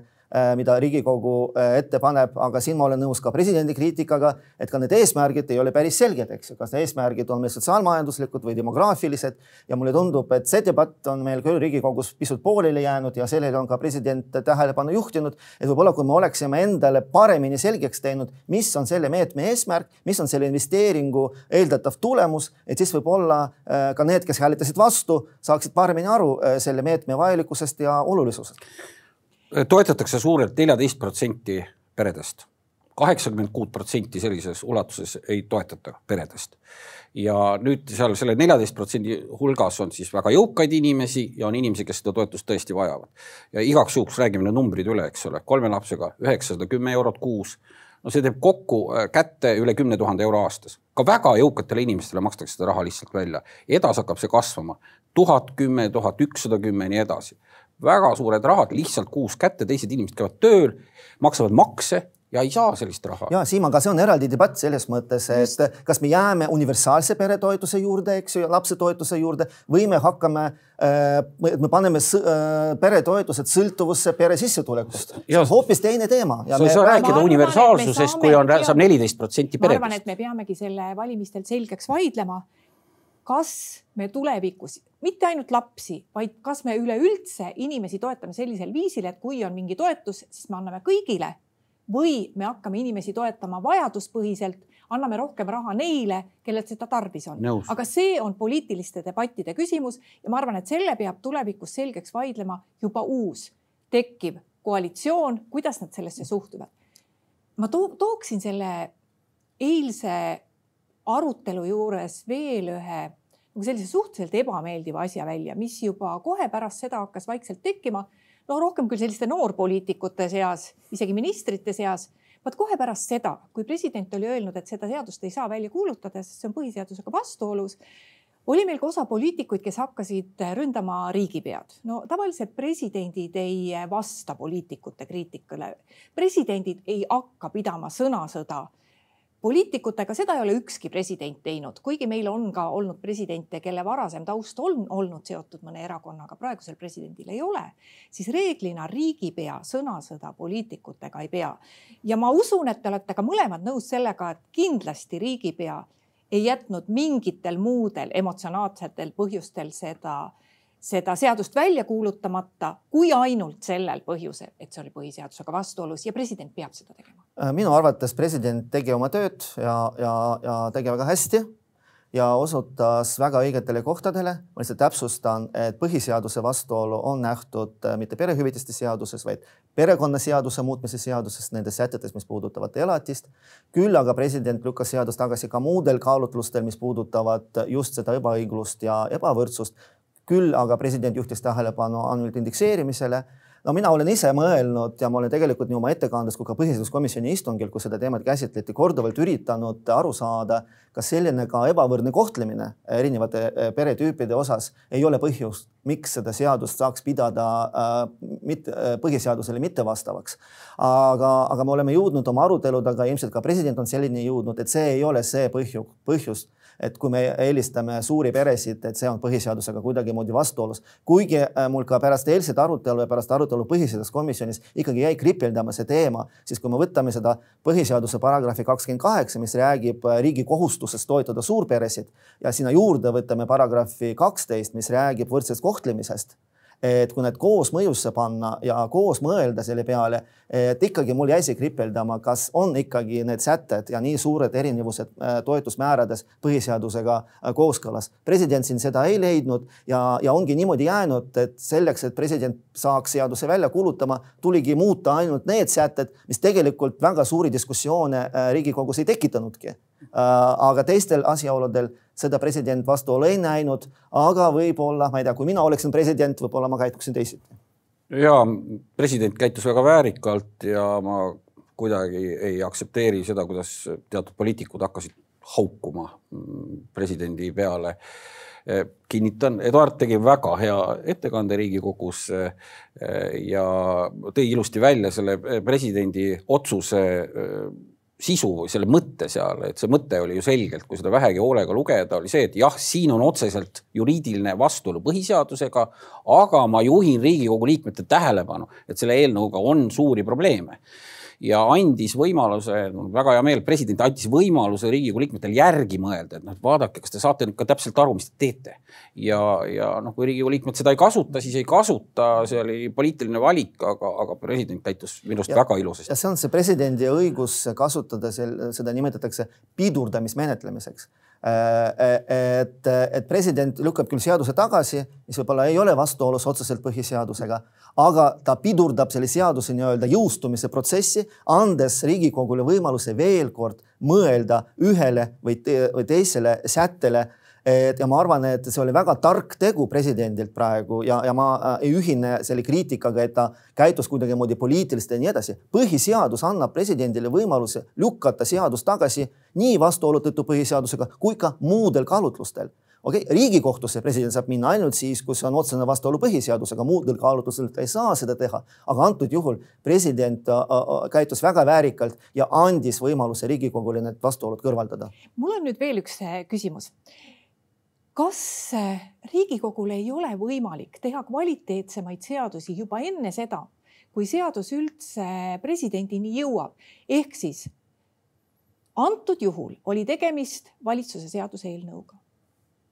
mida 0.60 0.76
Riigikogu 0.80 1.34
äh, 1.56 1.78
ette 1.80 2.02
paneb, 2.04 2.34
aga 2.44 2.60
siin 2.64 2.76
ma 2.78 2.88
olen 2.90 3.00
nõus 3.00 3.22
ka 3.24 3.32
presidendi 3.32 3.72
kriitikaga, 3.76 4.34
et 4.60 4.72
ka 4.72 4.80
need 4.82 4.92
eesmärgid 4.98 5.54
ei 5.54 5.60
ole 5.62 5.72
päris 5.72 6.00
selged, 6.02 6.34
eks 6.36 6.52
ju, 6.52 6.58
kas 6.60 6.74
eesmärgid 6.76 7.30
on 7.32 7.40
meil 7.44 7.54
sotsiaalmajanduslikud 7.54 8.44
või 8.44 8.58
demograafilised? 8.58 9.38
Ja 9.72 9.78
mulle 9.80 9.94
tundub, 9.96 10.32
et 10.36 10.50
see 10.52 10.66
debatt 10.66 11.08
on 11.08 11.24
meil 11.24 11.44
küll 11.46 11.62
Riigikogus 11.64 12.12
pisut 12.20 12.42
pooleli 12.44 12.84
jäänud 12.84 13.16
ja 13.16 13.28
sellele 13.28 13.56
on 13.60 13.70
ka 13.70 13.80
president 13.80 14.36
tähelepanu 14.36 14.98
juhtinud, 14.98 15.38
et 15.62 15.72
võib-olla 15.72 15.96
kui 15.96 16.08
me 16.08 16.18
oleksime 16.20 16.60
endale 16.66 17.06
paremini 17.08 17.60
selgeks 17.62 18.04
teinud, 18.04 18.36
mis 18.52 18.74
on 18.76 18.90
selle 18.90 19.08
meetme 19.14 19.48
eesmärk, 19.54 19.88
mis 20.06 20.20
on 20.20 20.28
selle 20.28 20.52
investeeringu 20.52 21.30
eeldatav 21.62 22.02
tulemus, 22.04 22.52
et 22.68 22.76
siis 22.84 22.92
võib-olla 22.98 23.46
äh, 23.48 23.90
ka 23.96 24.04
need, 24.04 24.28
kes 24.28 24.44
hääletasid 24.44 24.78
vastu, 24.78 25.24
saaksid 25.40 25.72
paremini 25.78 26.12
aru 26.12 26.36
selle 26.60 26.84
meetme 26.84 27.16
vajalikkusest 27.18 27.80
ja 27.88 28.02
olulisusest 28.04 28.60
toetatakse 29.70 30.20
suurelt 30.20 30.58
neljateist 30.58 31.00
protsenti 31.00 31.66
peredest. 31.96 32.46
kaheksakümmend 32.98 33.50
kuut 33.54 33.72
protsenti 33.72 34.20
sellises 34.20 34.64
ulatuses 34.64 35.20
ei 35.30 35.42
toetata 35.42 35.94
peredest. 36.08 36.56
ja 37.14 37.36
nüüd 37.62 37.88
seal 37.90 38.16
selle 38.16 38.36
neljateist 38.36 38.76
protsendi 38.76 39.22
hulgas 39.40 39.80
on 39.82 39.92
siis 39.92 40.14
väga 40.14 40.30
jõukaid 40.34 40.74
inimesi 40.74 41.32
ja 41.38 41.48
on 41.48 41.56
inimesi, 41.56 41.86
kes 41.86 42.02
seda 42.02 42.14
toetust 42.14 42.48
tõesti 42.50 42.76
vajavad. 42.76 43.10
ja 43.54 43.62
igaks 43.62 43.98
juhuks 43.98 44.20
räägime 44.20 44.44
need 44.44 44.58
numbrid 44.58 44.88
üle, 44.88 45.08
eks 45.08 45.26
ole, 45.26 45.42
kolme 45.46 45.70
lapsega 45.70 46.12
üheksasada 46.22 46.68
kümme 46.68 46.92
eurot 46.92 47.20
kuus 47.20 47.58
no 48.04 48.12
see 48.12 48.22
teeb 48.22 48.42
kokku 48.42 48.82
äh, 48.96 49.10
kätte 49.12 49.56
üle 49.60 49.74
kümne 49.76 49.98
tuhande 49.98 50.24
euro 50.24 50.44
aastas. 50.44 50.80
ka 50.94 51.06
väga 51.06 51.38
jõukatele 51.40 51.82
inimestele 51.88 52.22
makstakse 52.22 52.58
seda 52.58 52.72
raha 52.72 52.84
lihtsalt 52.84 53.14
välja. 53.14 53.42
edasi 53.68 54.04
hakkab 54.04 54.20
see 54.20 54.30
kasvama 54.32 54.80
tuhat, 55.18 55.52
kümme, 55.56 55.90
tuhat 55.90 56.22
ükssada 56.22 56.60
kümme 56.62 56.86
ja 56.86 56.90
nii 56.90 57.00
edasi. 57.02 57.38
Väga 57.84 58.14
suured 58.18 58.46
rahad 58.46 58.76
lihtsalt 58.76 59.10
kuus 59.14 59.38
kätte, 59.40 59.66
teised 59.66 59.92
inimesed 59.92 60.18
käivad 60.18 60.38
tööl, 60.42 60.78
maksavad 61.24 61.56
makse 61.56 62.08
ja 62.32 62.42
ei 62.44 62.52
saa 62.52 62.76
sellist 62.76 63.06
raha. 63.06 63.28
ja 63.32 63.44
Siim, 63.48 63.66
aga 63.70 63.80
see 63.84 63.92
on 63.92 64.00
eraldi 64.04 64.28
debatt 64.32 64.60
selles 64.60 64.88
mõttes, 64.92 65.30
et 65.32 65.46
Just. 65.46 65.62
kas 65.88 66.02
me 66.04 66.12
jääme 66.12 66.50
universaalse 66.52 67.16
peretoetuse 67.16 67.80
juurde, 67.80 68.18
eks 68.22 68.36
ju, 68.36 68.50
lapsetoetuse 68.52 69.20
juurde 69.22 69.48
või 69.72 69.86
me 69.88 70.00
hakkame 70.04 70.44
äh,, 70.44 71.22
me 71.40 71.72
paneme 71.72 72.02
äh, 72.02 72.74
peretoetused 72.82 73.48
sõltuvusse 73.52 74.14
pere 74.20 74.38
sissetulekust. 74.40 75.16
see 75.24 75.40
on 75.40 75.48
hoopis 75.48 75.82
teine 75.84 76.10
teema. 76.12 76.42
sa 76.50 76.60
ei 76.64 76.76
saa 76.76 76.86
rääkida 76.92 77.24
universaalsusest, 77.24 78.20
kui 78.20 78.36
on, 78.36 78.52
saab 78.60 78.84
neliteist 78.84 79.18
protsenti 79.18 79.58
peredest. 79.58 79.80
ma 79.80 79.88
arvan, 79.88 79.98
et 80.02 80.06
me 80.06 80.20
peamegi 80.20 80.56
selle 80.56 80.92
valimistel 81.00 81.48
selgeks 81.48 81.88
vaidlema 81.88 82.42
kas 83.28 83.84
me 83.96 84.08
tulevikus 84.08 84.80
mitte 85.02 85.28
ainult 85.28 85.52
lapsi, 85.52 86.00
vaid 86.16 86.40
kas 86.42 86.64
me 86.66 86.78
üleüldse 86.80 87.52
inimesi 87.56 88.00
toetame 88.00 88.34
sellisel 88.34 88.72
viisil, 88.74 89.06
et 89.06 89.20
kui 89.22 89.44
on 89.46 89.54
mingi 89.54 89.76
toetus, 89.78 90.24
siis 90.30 90.50
me 90.50 90.58
anname 90.58 90.82
kõigile 90.86 91.36
või 91.94 92.32
me 92.36 92.48
hakkame 92.48 92.82
inimesi 92.82 93.14
toetama 93.16 93.62
vajaduspõhiselt, 93.64 94.58
anname 94.90 95.20
rohkem 95.20 95.48
raha 95.52 95.74
neile, 95.76 96.22
kellel 96.44 96.66
seda 96.68 96.88
tarvis 96.88 97.28
on. 97.28 97.44
aga 97.68 97.86
see 97.86 98.18
on 98.24 98.36
poliitiliste 98.40 99.04
debattide 99.06 99.54
küsimus 99.56 100.00
ja 100.24 100.32
ma 100.32 100.40
arvan, 100.42 100.60
et 100.60 100.68
selle 100.68 100.96
peab 101.00 101.22
tulevikus 101.22 101.76
selgeks 101.76 102.14
vaidlema 102.16 102.62
juba 102.82 103.04
uus 103.04 103.52
tekkiv 103.92 104.40
koalitsioon, 104.64 105.46
kuidas 105.50 105.82
nad 105.82 105.94
sellesse 105.96 106.26
suhtuvad. 106.26 106.70
ma 107.58 107.68
to 107.68 107.88
tooksin 108.00 108.42
selle 108.42 108.92
eilse 109.60 110.42
arutelu 111.08 111.64
juures 111.70 112.22
veel 112.28 112.74
ühe 112.76 113.02
nagu 113.58 113.66
sellise 113.66 113.90
suhteliselt 113.90 114.36
ebameeldiva 114.38 115.02
asja 115.02 115.26
välja, 115.26 115.56
mis 115.58 115.80
juba 115.82 116.12
kohe 116.22 116.46
pärast 116.54 116.84
seda 116.84 117.00
hakkas 117.02 117.26
vaikselt 117.28 117.64
tekkima 117.66 118.04
no 118.48 118.60
rohkem 118.62 118.88
küll 118.90 119.02
selliste 119.02 119.28
noorpoliitikute 119.30 120.30
seas, 120.32 120.72
isegi 120.94 121.16
ministrite 121.18 121.74
seas. 121.74 122.10
vaat 122.46 122.56
kohe 122.56 122.78
pärast 122.80 123.10
seda, 123.10 123.34
kui 123.52 123.66
president 123.68 124.14
oli 124.16 124.28
öelnud, 124.30 124.56
et 124.56 124.70
seda 124.70 124.88
seadust 124.88 125.24
ei 125.26 125.34
saa 125.34 125.50
välja 125.50 125.70
kuulutada, 125.70 126.22
sest 126.24 126.40
see 126.40 126.48
on 126.48 126.54
põhiseadusega 126.56 127.12
vastuolus, 127.12 127.76
oli 128.48 128.64
meil 128.66 128.78
ka 128.80 128.88
osa 128.88 129.04
poliitikuid, 129.10 129.60
kes 129.66 129.80
hakkasid 129.82 130.46
ründama 130.56 131.10
riigipead. 131.12 131.82
no 131.84 132.04
tavaliselt 132.08 132.56
presidendid 132.56 133.36
ei 133.36 133.74
vasta 133.90 134.36
poliitikute 134.36 135.06
kriitikale. 135.06 135.76
presidendid 136.16 136.86
ei 136.88 137.06
hakka 137.10 137.50
pidama 137.50 137.90
sõnasõda 137.90 138.68
poliitikutega, 139.42 140.14
seda 140.18 140.34
ei 140.36 140.42
ole 140.42 140.56
ükski 140.58 140.90
president 140.90 141.38
teinud, 141.44 141.80
kuigi 141.86 142.08
meil 142.10 142.28
on 142.32 142.48
ka 142.54 142.68
olnud 142.74 142.98
presidente, 143.02 143.60
kelle 143.62 143.84
varasem 143.86 144.26
taust 144.26 144.60
on 144.60 144.86
olnud 144.90 145.26
seotud 145.30 145.62
mõne 145.66 145.84
erakonnaga, 145.86 146.36
praegusel 146.36 146.76
presidendil 146.76 147.30
ei 147.30 147.42
ole, 147.42 147.64
siis 148.12 148.32
reeglina 148.34 148.88
riigipea 148.90 149.60
sõnasõda 149.68 150.34
poliitikutega 150.38 151.22
ei 151.22 151.30
pea. 151.30 151.54
ja 152.04 152.18
ma 152.18 152.32
usun, 152.32 152.68
et 152.68 152.82
te 152.82 152.90
olete 152.90 153.14
ka 153.14 153.22
mõlemad 153.22 153.64
nõus 153.64 153.90
sellega, 153.90 154.32
et 154.32 154.42
kindlasti 154.52 155.20
riigipea 155.20 155.84
ei 156.32 156.46
jätnud 156.46 156.90
mingitel 156.90 157.58
muudel 157.58 158.10
emotsionaalsetel 158.14 159.14
põhjustel 159.16 159.72
seda 159.72 160.32
seda 160.88 161.16
seadust 161.20 161.56
välja 161.56 161.84
kuulutamata, 161.84 162.76
kui 162.92 163.12
ainult 163.14 163.66
sellel 163.68 164.04
põhjusel, 164.08 164.54
et 164.60 164.72
see 164.72 164.84
oli 164.86 164.94
põhiseadusega 164.96 165.54
vastuolus 165.54 166.06
ja 166.08 166.16
president 166.16 166.54
peab 166.56 166.76
seda 166.78 166.94
tegema. 166.94 167.26
Äh, 167.42 167.54
minu 167.56 167.74
arvates 167.76 168.16
president 168.16 168.70
tegi 168.72 168.96
oma 168.96 169.12
tööd 169.14 169.44
ja, 169.60 169.78
ja, 170.00 170.14
ja 170.44 170.60
tegi 170.76 170.94
väga 170.94 171.10
hästi 171.10 171.44
ja 172.16 172.28
osutas 172.40 173.18
väga 173.20 173.42
õigetele 173.44 173.82
kohtadele. 173.84 174.34
ma 174.56 174.64
lihtsalt 174.64 174.80
täpsustan, 174.80 175.50
et 175.54 175.80
põhiseaduse 175.80 176.44
vastuolu 176.44 177.00
on 177.04 177.22
nähtud 177.22 177.86
äh, 177.86 177.98
mitte 177.98 178.16
perehüvitiste 178.16 178.74
seaduses, 178.74 179.26
vaid 179.26 179.44
perekonnaseaduse 179.76 180.64
muutmise 180.64 180.98
seaduses, 180.98 181.52
nendes 181.52 181.78
sätetes, 181.78 182.16
mis 182.16 182.26
puudutavad 182.26 182.78
elatist. 182.78 183.28
küll 183.72 183.96
aga 183.96 184.14
president 184.14 184.64
lükkas 184.66 184.96
seadust 184.96 185.20
tagasi 185.20 185.52
ka 185.52 185.60
muudel 185.60 186.00
kaalutlustel, 186.00 186.64
mis 186.64 186.78
puudutavad 186.78 187.64
just 187.68 188.00
seda 188.00 188.16
ebaõiglust 188.16 188.84
ja 188.84 189.08
ebavõrdsust 189.12 189.76
küll 190.28 190.56
aga 190.56 190.78
president 190.78 191.16
juhtis 191.16 191.42
tähelepanu 191.42 192.04
ainult 192.12 192.36
indekseerimisele. 192.36 193.24
No 193.68 193.74
mina 193.76 193.90
olen 193.92 194.08
ise 194.08 194.30
mõelnud 194.36 194.96
ja 195.02 195.10
ma 195.12 195.20
olen 195.20 195.32
tegelikult 195.32 195.68
nii 195.68 195.78
oma 195.78 195.92
ettekandes 195.92 196.38
kui 196.40 196.48
ka 196.48 196.56
põhiseaduskomisjoni 196.56 197.34
istungil, 197.36 197.70
kus 197.74 197.88
seda 197.88 198.00
teemat 198.00 198.24
käsitleti, 198.24 198.76
korduvalt 198.76 199.20
üritanud 199.20 199.92
aru 199.92 200.14
saada, 200.16 200.62
kas 200.96 201.12
selline 201.12 201.44
ka 201.52 201.66
ebavõrdne 201.74 202.14
kohtlemine 202.16 202.70
erinevate 202.98 203.44
eh, 203.50 203.72
peretüüpide 203.76 204.36
osas 204.38 204.72
ei 204.88 205.04
ole 205.06 205.20
põhjus, 205.20 205.66
miks 205.88 206.16
seda 206.18 206.32
seadust 206.36 206.80
saaks 206.80 207.04
pidada 207.04 207.48
äh, 207.68 207.98
mitte, 208.48 208.72
äh, 208.72 208.96
põhiseadusele 209.04 209.60
mittevastavaks. 209.64 210.40
aga, 210.78 211.32
aga 211.52 211.68
me 211.68 211.76
oleme 211.76 211.96
jõudnud 211.96 212.28
oma 212.32 212.48
aruteludega, 212.48 213.10
ilmselt 213.12 213.36
ka 213.36 213.44
president 213.44 213.80
on 213.80 213.90
selleni 213.90 214.24
jõudnud, 214.26 214.60
et 214.64 214.72
see 214.72 214.96
ei 214.96 215.04
ole 215.04 215.24
see 215.28 215.52
põhju, 215.52 215.84
põhjus 216.08 216.48
et 216.80 216.98
kui 216.98 217.10
me 217.10 217.24
eelistame 217.42 217.98
suuri 218.06 218.32
peresid, 218.34 218.84
et 218.86 219.00
see 219.00 219.10
on 219.10 219.20
põhiseadusega 219.22 219.82
kuidagimoodi 219.82 220.34
vastuolus. 220.34 220.84
kuigi 221.06 221.40
äh, 221.42 221.70
mul 221.70 221.86
ka 221.90 222.00
pärast 222.00 222.28
eilset 222.28 222.60
arutelu 222.60 223.02
ja 223.02 223.08
pärast 223.08 223.32
arutelu 223.32 223.57
põhiseaduskomisjonis 223.66 224.62
ikkagi 224.76 225.02
jäi 225.02 225.16
kripeldama 225.20 225.74
see 225.76 225.88
teema, 225.90 226.28
siis 226.46 226.62
kui 226.62 226.72
me 226.72 226.80
võtame 226.82 227.14
seda 227.16 227.38
põhiseaduse 227.66 228.20
paragrahvi 228.22 228.66
kakskümmend 228.68 229.02
kaheksa, 229.02 229.42
mis 229.42 229.56
räägib 229.58 230.06
äh, 230.06 230.22
riigi 230.26 230.46
kohustusest 230.48 231.08
toetada 231.08 231.42
suurperesid 231.42 232.12
ja 232.44 232.52
sinna 232.52 232.72
juurde 232.76 233.14
võtame 233.16 233.48
paragrahvi 233.50 234.14
kaksteist, 234.18 234.78
mis 234.78 234.92
räägib 234.94 235.32
võrdsest 235.32 235.64
kohtlemisest 235.66 236.38
et 236.84 237.14
kui 237.14 237.24
need 237.26 237.38
koos 237.42 237.72
mõjusse 237.74 238.12
panna 238.14 238.58
ja 238.66 238.78
koos 238.92 239.22
mõelda 239.26 239.64
selle 239.66 239.84
peale, 239.88 240.22
et 240.50 240.84
ikkagi 240.84 241.16
mul 241.18 241.32
jäi 241.34 241.42
see 241.44 241.58
kripeldama, 241.58 242.20
kas 242.24 242.48
on 242.54 242.76
ikkagi 242.78 243.24
need 243.28 243.42
sätted 243.44 243.90
ja 243.90 244.02
nii 244.04 244.18
suured 244.22 244.54
erinevused 244.56 245.10
äh, 245.18 245.40
toetusmäärades 245.46 246.24
põhiseadusega 246.44 247.18
äh, 247.18 247.54
kooskõlas. 247.58 248.12
president 248.26 248.66
siin 248.66 248.80
seda 248.80 249.06
ei 249.10 249.20
leidnud 249.22 249.68
ja, 249.88 250.20
ja 250.22 250.34
ongi 250.34 250.56
niimoodi 250.56 250.88
jäänud, 250.88 251.34
et 251.38 251.58
selleks, 251.60 252.04
et 252.04 252.16
president 252.16 252.62
saaks 252.76 253.18
seaduse 253.18 253.48
välja 253.48 253.70
kuulutama, 253.70 254.22
tuligi 254.42 254.76
muuta 254.76 255.16
ainult 255.16 255.46
need 255.46 255.68
sätted, 255.68 256.14
mis 256.28 256.40
tegelikult 256.40 257.02
väga 257.02 257.26
suuri 257.26 257.52
diskussioone 257.52 258.18
äh, 258.30 258.52
Riigikogus 258.54 259.00
ei 259.00 259.06
tekitanudki. 259.06 259.76
Aga 260.14 260.84
teistel 260.88 261.24
asjaoludel 261.26 261.90
seda 262.18 262.40
president 262.42 262.86
vastuolu 262.86 263.28
ei 263.30 263.38
näinud, 263.42 263.88
aga 264.12 264.50
võib-olla, 264.56 265.12
ma 265.14 265.22
ei 265.22 265.28
tea, 265.28 265.36
kui 265.38 265.46
mina 265.50 265.64
oleksin 265.66 265.94
president, 265.94 266.42
võib-olla 266.42 266.70
ma 266.72 266.80
käituksin 266.82 267.14
teisiti. 267.14 267.46
ja 268.10 268.34
president 268.96 269.38
käitus 269.38 269.66
väga 269.66 269.84
väärikalt 269.84 270.64
ja 270.64 270.86
ma 271.04 271.34
kuidagi 271.78 272.34
ei 272.50 272.64
aktsepteeri 272.64 273.24
seda, 273.24 273.46
kuidas 273.46 273.72
teatud 274.10 274.34
poliitikud 274.38 274.82
hakkasid 274.82 275.14
haukuma 275.58 276.10
presidendi 276.94 277.52
peale. 277.52 277.98
kinnitan, 279.10 279.62
Eduard 279.64 279.94
tegi 279.96 280.18
väga 280.20 280.56
hea 280.60 280.80
ettekande 281.14 281.56
Riigikogus 281.56 282.26
ja 283.48 283.64
tõi 284.36 284.44
ilusti 284.50 284.82
välja 284.84 285.12
selle 285.12 285.38
presidendi 285.64 286.34
otsuse 286.48 287.04
sisu 288.18 288.50
või 288.64 288.72
selle 288.72 288.88
mõtte 288.90 289.28
seal, 289.30 289.62
et 289.68 289.78
see 289.78 289.90
mõte 289.94 290.18
oli 290.24 290.40
ju 290.40 290.46
selgelt, 290.46 290.88
kui 290.90 290.98
seda 290.98 291.12
vähegi 291.14 291.42
hoolega 291.42 291.74
lugeda, 291.76 292.18
oli 292.18 292.32
see, 292.32 292.48
et 292.50 292.56
jah, 292.58 292.74
siin 292.82 293.14
on 293.14 293.22
otseselt 293.22 293.84
juriidiline 293.98 294.56
vastuolu 294.58 295.04
põhiseadusega, 295.06 295.84
aga 296.38 296.64
ma 296.72 296.82
juhin 296.86 297.22
Riigikogu 297.22 297.70
liikmete 297.70 298.08
tähelepanu, 298.10 298.70
et 298.90 298.98
selle 298.98 299.20
eelnõuga 299.22 299.62
on 299.62 299.92
suuri 299.94 300.26
probleeme 300.26 300.82
ja 301.44 301.60
andis 301.70 302.16
võimaluse, 302.18 302.74
mul 302.94 303.08
on 303.08 303.14
väga 303.14 303.36
hea 303.36 303.44
meel, 303.46 303.62
president 303.66 304.02
andis 304.02 304.26
võimaluse 304.32 304.90
Riigikogu 304.90 305.22
liikmetel 305.22 305.54
järgi 305.54 306.00
mõelda, 306.02 306.40
et 306.40 306.48
noh, 306.48 306.58
vaadake, 306.64 307.04
kas 307.04 307.14
te 307.14 307.22
saate 307.22 307.46
nüüd 307.46 307.58
ka 307.60 307.68
täpselt 307.70 308.00
aru, 308.02 308.16
mis 308.18 308.32
te 308.32 308.38
teete. 308.42 308.78
ja, 309.28 309.40
ja 309.70 309.92
noh, 310.04 310.16
kui 310.18 310.32
Riigikogu 310.32 310.56
liikmed 310.56 310.80
seda 310.80 310.94
ei 310.96 311.00
kasuta, 311.00 311.42
siis 311.44 311.60
ei 311.60 311.68
kasuta, 311.68 312.32
see 312.50 312.62
oli 312.64 312.80
poliitiline 312.94 313.42
valik, 313.44 313.76
aga, 313.84 314.14
aga 314.26 314.40
president 314.42 314.82
käitus 314.86 315.20
minu 315.26 315.44
arust 315.44 315.54
väga 315.58 315.78
ilusasti. 315.84 316.10
ja 316.12 316.18
see 316.18 316.32
on 316.32 316.42
see 316.42 316.54
presidendi 316.54 317.10
õigus 317.12 317.60
kasutada 317.78 318.34
sel, 318.34 318.58
seda 318.74 318.96
nimetatakse 318.98 319.46
pidurdamismenetlemiseks 319.78 321.10
et, 321.44 322.88
et 322.88 323.28
president 323.30 323.80
lükkab 323.84 324.10
küll 324.10 324.22
seaduse 324.24 324.56
tagasi, 324.58 325.04
mis 325.28 325.38
võib-olla 325.38 325.68
ei 325.70 325.78
ole 325.80 325.94
vastuolus 325.98 326.48
otseselt 326.50 326.82
põhiseadusega, 326.84 327.60
aga 328.02 328.28
ta 328.46 328.58
pidurdab 328.62 329.12
selle 329.14 329.30
seaduse 329.30 329.76
nii-öelda 329.78 330.10
jõustumise 330.10 330.70
protsessi, 330.74 331.26
andes 331.54 332.02
Riigikogule 332.08 332.66
võimaluse 332.66 333.16
veel 333.18 333.52
kord 333.56 333.82
mõelda 334.06 334.64
ühele 334.82 335.34
või, 335.44 335.60
te 335.62 335.88
või 335.94 336.08
teisele 336.10 336.60
sättele 336.66 337.28
et 337.68 338.00
ja 338.00 338.08
ma 338.08 338.22
arvan, 338.22 338.46
et 338.48 338.68
see 338.72 338.80
oli 338.80 338.94
väga 338.96 339.18
tark 339.20 339.58
tegu 339.60 339.90
presidendilt 339.92 340.54
praegu 340.56 341.02
ja, 341.04 341.20
ja 341.28 341.34
ma 341.36 341.48
äh, 341.58 341.74
ei 341.88 341.92
ühine 342.00 342.38
selle 342.48 342.64
kriitikaga, 342.64 343.26
et 343.28 343.36
ta 343.36 343.50
käitus 343.76 344.08
kuidagimoodi 344.08 344.56
poliitiliselt 344.56 345.18
ja 345.18 345.20
nii 345.24 345.32
edasi. 345.34 345.58
põhiseadus 345.76 346.46
annab 346.48 346.74
presidendile 346.74 347.32
võimaluse 347.34 347.84
lükata 348.00 348.48
seadus 348.48 348.88
tagasi 348.88 349.28
nii 349.60 349.76
vastuolu 349.84 350.24
tõttu 350.24 350.48
põhiseadusega 350.48 351.10
kui 351.20 351.36
ka 351.36 351.58
muudel 351.60 352.08
kaalutlustel 352.08 352.72
okei 353.04 353.26
okay,, 353.26 353.36
Riigikohtusse 353.36 354.02
president 354.02 354.32
saab 354.32 354.48
minna 354.48 354.72
ainult 354.72 354.96
siis, 354.96 355.20
kui 355.28 355.36
see 355.36 355.52
on 355.52 355.60
otsene 355.60 355.84
vastuolu 355.88 356.24
põhiseadusega, 356.24 356.88
muudel 356.88 357.20
kaalutlustel 357.20 357.68
ta 357.76 357.84
ei 357.84 357.92
saa 357.92 358.16
seda 358.16 358.40
teha. 358.40 358.64
aga 358.64 359.08
antud 359.12 359.32
juhul 359.34 359.60
president 359.84 360.48
äh, 360.48 360.64
äh, 360.64 361.08
käitus 361.12 361.44
väga 361.44 361.68
väärikalt 361.68 362.16
ja 362.36 362.48
andis 362.64 363.04
võimaluse 363.04 363.52
Riigikogule 363.52 364.02
need 364.08 364.24
vastuolud 364.24 364.64
kõrvaldada. 364.64 365.12
mul 365.36 365.60
on 365.60 365.68
nüüd 365.68 365.84
veel 365.84 366.00
üks 366.06 366.24
küsimus 366.48 366.94
kas 368.18 368.74
äh, 368.74 369.02
Riigikogul 369.34 369.92
ei 369.94 370.08
ole 370.12 370.32
võimalik 370.40 370.98
teha 371.02 371.22
kvaliteetsemaid 371.28 372.24
seadusi 372.26 372.74
juba 372.78 373.00
enne 373.06 373.30
seda, 373.36 373.62
kui 374.10 374.26
seadus 374.26 374.72
üldse 374.74 375.28
presidendini 375.62 376.32
jõuab, 376.40 376.74
ehk 377.06 377.38
siis 377.38 377.68
antud 378.98 379.44
juhul 379.46 379.76
oli 379.86 380.06
tegemist 380.10 380.72
valitsuse 380.86 381.30
seaduseelnõuga. 381.30 382.18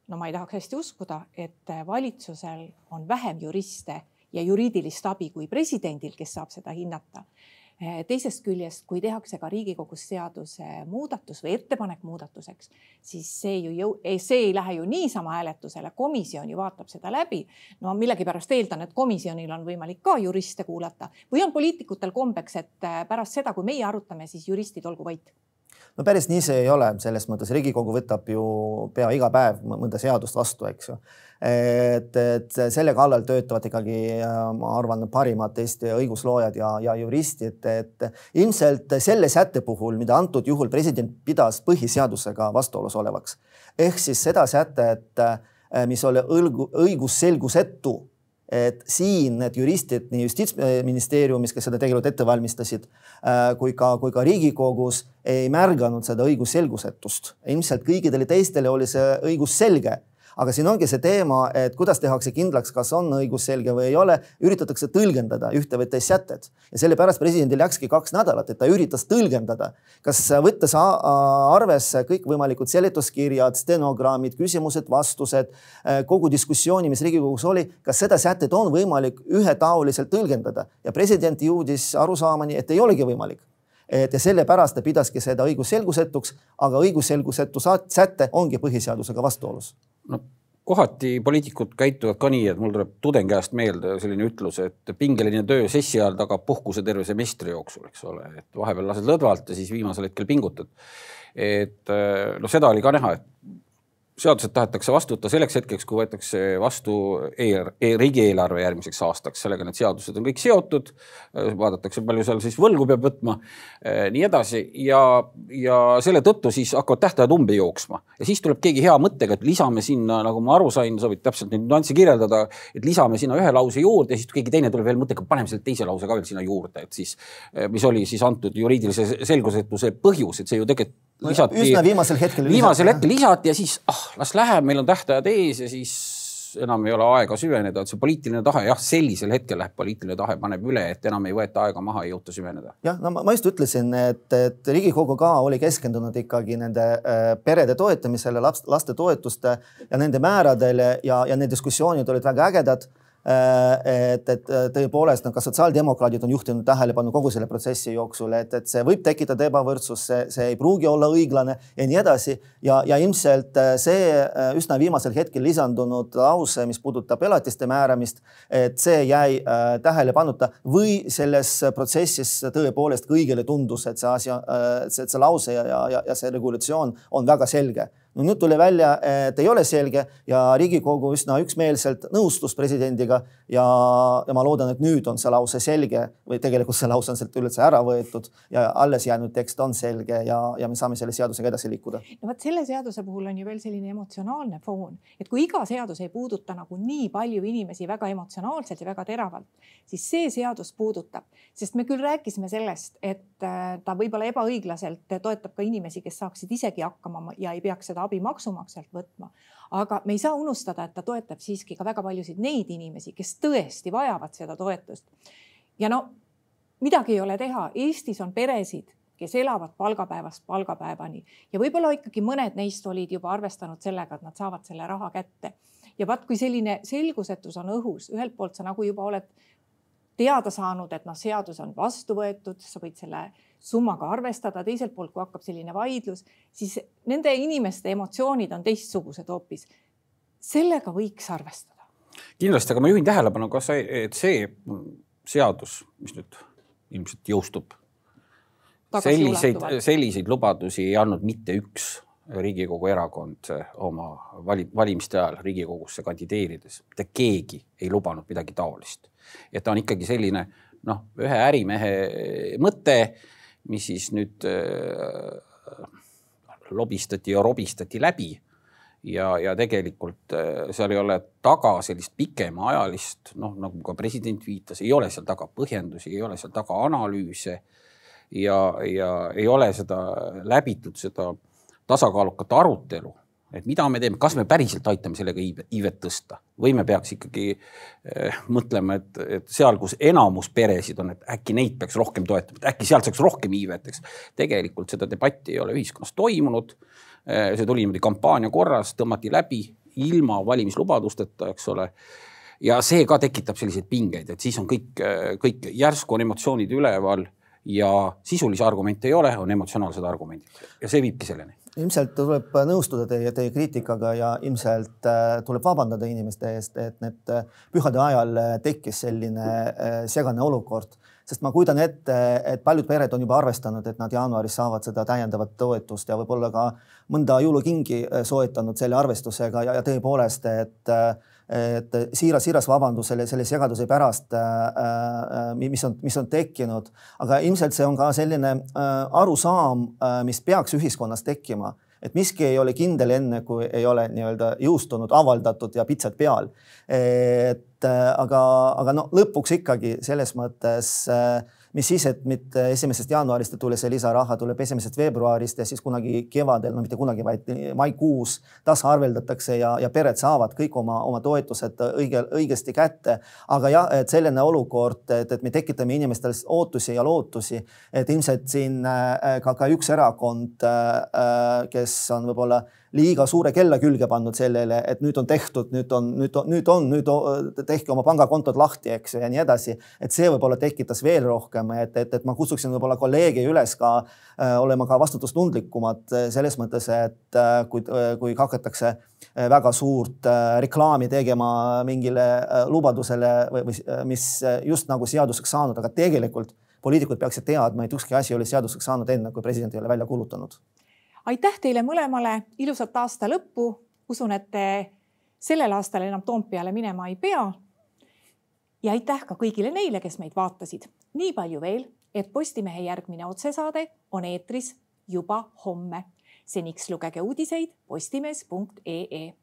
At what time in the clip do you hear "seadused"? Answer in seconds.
104.19-104.53, 109.75-110.15